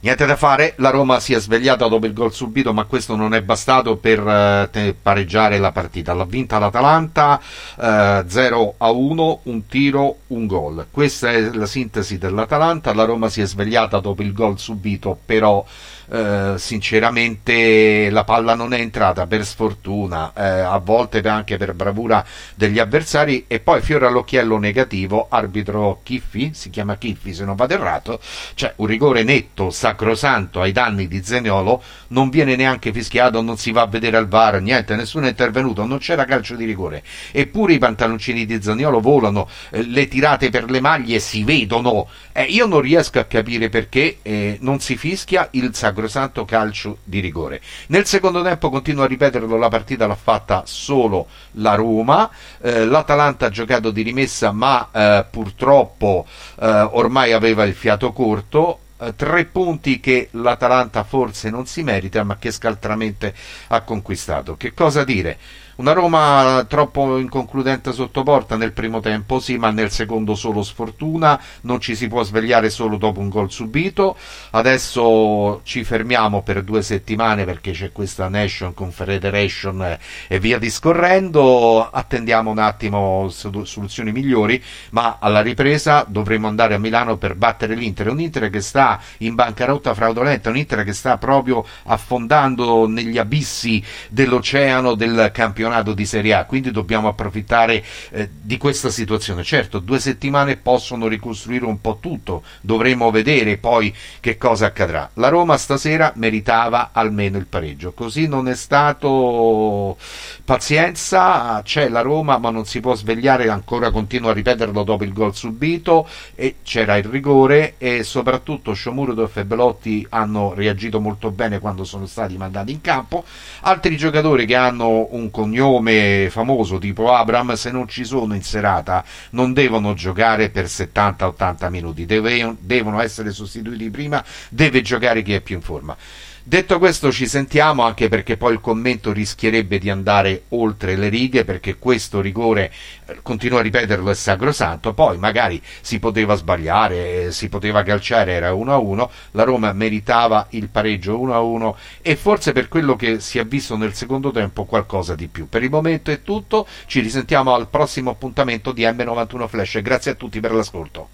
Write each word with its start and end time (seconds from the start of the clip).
Niente 0.00 0.26
da 0.26 0.36
fare, 0.36 0.74
la 0.76 0.90
Roma 0.90 1.20
si 1.20 1.32
è 1.32 1.40
svegliata 1.40 1.88
dopo 1.88 2.06
il 2.06 2.12
gol 2.12 2.32
subito, 2.32 2.72
ma 2.72 2.84
questo 2.84 3.16
non 3.16 3.34
è 3.34 3.42
bastato 3.42 3.96
per 3.96 4.70
eh, 4.72 4.94
pareggiare 5.00 5.58
la 5.58 5.72
partita. 5.72 6.12
L'ha 6.12 6.24
vinta 6.24 6.58
l'Atalanta 6.58 7.40
eh, 7.80 8.24
0 8.26 8.74
a 8.76 8.90
1, 8.90 9.40
un 9.44 9.66
tiro, 9.66 10.18
un 10.28 10.46
gol. 10.46 10.86
Questa 10.90 11.32
è 11.32 11.50
la 11.52 11.66
sintesi 11.66 12.18
dell'Atalanta. 12.18 12.94
La 12.94 13.04
Roma 13.04 13.28
si 13.28 13.40
è 13.40 13.46
svegliata 13.46 13.98
dopo 13.98 14.22
il 14.22 14.32
gol 14.32 14.58
subito, 14.58 15.18
però 15.24 15.64
eh, 16.08 16.54
sinceramente 16.56 18.10
la 18.10 18.22
palla 18.22 18.54
non 18.54 18.72
è 18.72 18.78
entrata 18.78 19.26
per 19.26 19.44
sfortuna, 19.44 20.32
eh, 20.36 20.44
a 20.44 20.78
volte 20.78 21.18
anche 21.26 21.56
per 21.56 21.74
bravura 21.74 22.24
degli 22.54 22.78
avversari 22.78 23.46
e 23.48 23.58
poi 23.58 23.80
fiore 23.80 24.06
all'occhiello 24.06 24.58
negativo, 24.58 25.26
arbitro 25.28 26.00
Chiffi, 26.04 26.52
si 26.54 26.70
chiama 26.70 26.96
Chiffi 26.96 27.34
se 27.34 27.44
non 27.44 27.56
vado 27.56 27.74
errato, 27.74 28.20
cioè 28.54 28.72
un 28.76 28.86
rigore 28.86 29.24
netto, 29.24 29.70
sacrosanto 29.70 29.95
ai 30.60 30.72
danni 30.72 31.08
di 31.08 31.22
Zeniolo, 31.22 31.82
non 32.08 32.28
viene 32.28 32.56
neanche 32.56 32.92
fischiato, 32.92 33.40
non 33.40 33.56
si 33.56 33.72
va 33.72 33.82
a 33.82 33.86
vedere 33.86 34.16
al 34.16 34.28
VAR, 34.28 34.60
niente, 34.60 34.96
nessuno 34.96 35.26
è 35.26 35.30
intervenuto, 35.30 35.84
non 35.84 35.98
c'era 35.98 36.24
calcio 36.24 36.54
di 36.54 36.64
rigore, 36.64 37.02
eppure 37.32 37.74
i 37.74 37.78
pantaloncini 37.78 38.44
di 38.46 38.62
Zaniolo 38.62 39.00
volano, 39.00 39.48
eh, 39.70 39.82
le 39.82 40.08
tirate 40.08 40.50
per 40.50 40.70
le 40.70 40.80
maglie 40.80 41.18
si 41.18 41.44
vedono, 41.44 42.08
eh, 42.32 42.44
io 42.44 42.66
non 42.66 42.80
riesco 42.80 43.18
a 43.18 43.24
capire 43.24 43.68
perché 43.68 44.18
eh, 44.22 44.58
non 44.60 44.80
si 44.80 44.96
fischia 44.96 45.48
il 45.52 45.74
sacrosanto 45.74 45.94
sacrosanto 45.96 46.44
calcio 46.44 46.98
di 47.04 47.20
rigore. 47.20 47.60
Nel 47.88 48.06
secondo 48.06 48.42
tempo, 48.42 48.70
continuo 48.70 49.04
a 49.04 49.06
ripeterlo, 49.06 49.56
la 49.56 49.68
partita 49.68 50.06
l'ha 50.06 50.14
fatta 50.14 50.62
solo 50.66 51.26
la 51.52 51.74
Roma, 51.74 52.30
eh, 52.60 52.84
l'Atalanta 52.84 53.46
ha 53.46 53.50
giocato 53.50 53.90
di 53.90 54.02
rimessa 54.02 54.52
ma 54.52 54.88
eh, 54.92 55.24
purtroppo 55.30 56.26
eh, 56.60 56.66
ormai 56.66 57.32
aveva 57.32 57.64
il 57.64 57.74
fiato 57.74 58.12
corto, 58.12 58.80
Uh, 58.98 59.14
tre 59.14 59.44
punti 59.44 60.00
che 60.00 60.28
l'Atalanta 60.30 61.04
forse 61.04 61.50
non 61.50 61.66
si 61.66 61.82
merita, 61.82 62.24
ma 62.24 62.36
che 62.38 62.50
scaltramente 62.50 63.34
ha 63.68 63.82
conquistato. 63.82 64.56
Che 64.56 64.72
cosa 64.72 65.04
dire? 65.04 65.38
Una 65.76 65.92
Roma 65.92 66.64
troppo 66.66 67.18
inconcludente 67.18 67.92
sotto 67.92 68.22
porta 68.22 68.56
nel 68.56 68.72
primo 68.72 69.00
tempo, 69.00 69.38
sì, 69.40 69.58
ma 69.58 69.70
nel 69.70 69.90
secondo 69.90 70.34
solo 70.34 70.62
sfortuna, 70.62 71.38
non 71.62 71.80
ci 71.80 71.94
si 71.94 72.08
può 72.08 72.22
svegliare 72.22 72.70
solo 72.70 72.96
dopo 72.96 73.20
un 73.20 73.28
gol 73.28 73.50
subito. 73.50 74.16
Adesso 74.52 75.60
ci 75.64 75.84
fermiamo 75.84 76.40
per 76.40 76.62
due 76.62 76.80
settimane 76.80 77.44
perché 77.44 77.72
c'è 77.72 77.92
questa 77.92 78.28
Nation 78.28 78.72
Confederation 78.72 79.98
e 80.28 80.40
via 80.40 80.58
discorrendo. 80.58 81.90
Attendiamo 81.90 82.50
un 82.50 82.58
attimo 82.58 83.28
soluzioni 83.28 84.12
migliori, 84.12 84.62
ma 84.92 85.18
alla 85.20 85.42
ripresa 85.42 86.06
dovremo 86.08 86.48
andare 86.48 86.72
a 86.72 86.78
Milano 86.78 87.18
per 87.18 87.34
battere 87.34 87.74
l'Inter. 87.74 88.08
Un 88.08 88.20
Inter 88.20 88.48
che 88.48 88.62
sta 88.62 88.85
in 89.18 89.34
bancarotta 89.34 89.94
fraudolenta, 89.94 90.50
un 90.50 90.64
che 90.66 90.92
sta 90.92 91.16
proprio 91.16 91.64
affondando 91.84 92.86
negli 92.86 93.18
abissi 93.18 93.82
dell'oceano 94.08 94.94
del 94.94 95.30
campionato 95.32 95.92
di 95.92 96.04
Serie 96.04 96.34
A, 96.34 96.44
quindi 96.44 96.70
dobbiamo 96.70 97.08
approfittare 97.08 97.82
eh, 98.10 98.28
di 98.40 98.56
questa 98.58 98.90
situazione. 98.90 99.42
Certo, 99.42 99.78
due 99.78 100.00
settimane 100.00 100.56
possono 100.56 101.06
ricostruire 101.06 101.64
un 101.64 101.80
po' 101.80 101.98
tutto, 102.00 102.42
dovremo 102.60 103.10
vedere 103.10 103.56
poi 103.56 103.94
che 104.20 104.36
cosa 104.36 104.66
accadrà. 104.66 105.10
La 105.14 105.28
Roma 105.28 105.56
stasera 105.56 106.12
meritava 106.16 106.90
almeno 106.92 107.38
il 107.38 107.46
pareggio, 107.46 107.92
così 107.92 108.26
non 108.26 108.48
è 108.48 108.54
stato 108.54 109.96
pazienza, 110.44 111.60
c'è 111.62 111.88
la 111.88 112.00
Roma 112.00 112.38
ma 112.38 112.50
non 112.50 112.64
si 112.66 112.80
può 112.80 112.94
svegliare, 112.94 113.48
ancora 113.48 113.90
continuo 113.90 114.30
a 114.30 114.32
ripeterlo 114.32 114.82
dopo 114.82 115.04
il 115.04 115.12
gol 115.12 115.34
subito 115.34 116.08
e 116.34 116.56
c'era 116.62 116.96
il 116.96 117.04
rigore 117.04 117.74
e 117.78 118.02
soprattutto 118.02 118.74
Sciomuro 118.76 119.28
e 119.34 119.44
Belotti 119.44 120.06
hanno 120.10 120.54
reagito 120.54 121.00
molto 121.00 121.32
bene 121.32 121.58
quando 121.58 121.82
sono 121.82 122.06
stati 122.06 122.36
mandati 122.36 122.70
in 122.70 122.80
campo, 122.80 123.24
altri 123.62 123.96
giocatori 123.96 124.46
che 124.46 124.54
hanno 124.54 125.08
un 125.10 125.30
cognome 125.30 126.28
famoso 126.30 126.78
tipo 126.78 127.12
Abram, 127.12 127.54
se 127.54 127.72
non 127.72 127.88
ci 127.88 128.04
sono 128.04 128.34
in 128.34 128.42
serata 128.42 129.04
non 129.30 129.52
devono 129.52 129.94
giocare 129.94 130.50
per 130.50 130.66
70-80 130.66 131.68
minuti, 131.70 132.06
devono 132.06 133.00
essere 133.00 133.32
sostituiti 133.32 133.90
prima, 133.90 134.24
deve 134.48 134.82
giocare 134.82 135.22
chi 135.22 135.32
è 135.32 135.40
più 135.40 135.56
in 135.56 135.62
forma. 135.62 135.96
Detto 136.48 136.78
questo 136.78 137.10
ci 137.10 137.26
sentiamo 137.26 137.82
anche 137.82 138.08
perché 138.08 138.36
poi 138.36 138.52
il 138.52 138.60
commento 138.60 139.12
rischierebbe 139.12 139.80
di 139.80 139.90
andare 139.90 140.44
oltre 140.50 140.94
le 140.94 141.08
righe 141.08 141.44
perché 141.44 141.74
questo 141.74 142.20
rigore, 142.20 142.72
eh, 143.06 143.18
continuo 143.20 143.58
a 143.58 143.62
ripeterlo, 143.62 144.08
è 144.10 144.14
sacrosanto, 144.14 144.94
poi 144.94 145.18
magari 145.18 145.60
si 145.80 145.98
poteva 145.98 146.36
sbagliare, 146.36 147.32
si 147.32 147.48
poteva 147.48 147.82
calciare, 147.82 148.30
era 148.30 148.52
1-1, 148.52 149.08
la 149.32 149.42
Roma 149.42 149.72
meritava 149.72 150.46
il 150.50 150.68
pareggio 150.68 151.18
1-1 151.18 151.74
e 152.00 152.14
forse 152.14 152.52
per 152.52 152.68
quello 152.68 152.94
che 152.94 153.18
si 153.18 153.40
è 153.40 153.44
visto 153.44 153.76
nel 153.76 153.94
secondo 153.94 154.30
tempo 154.30 154.66
qualcosa 154.66 155.16
di 155.16 155.26
più. 155.26 155.48
Per 155.48 155.64
il 155.64 155.70
momento 155.70 156.12
è 156.12 156.22
tutto, 156.22 156.64
ci 156.86 157.00
risentiamo 157.00 157.54
al 157.54 157.66
prossimo 157.66 158.10
appuntamento 158.10 158.70
di 158.70 158.82
M91 158.82 159.48
Flash, 159.48 159.82
grazie 159.82 160.12
a 160.12 160.14
tutti 160.14 160.38
per 160.38 160.52
l'ascolto. 160.52 161.08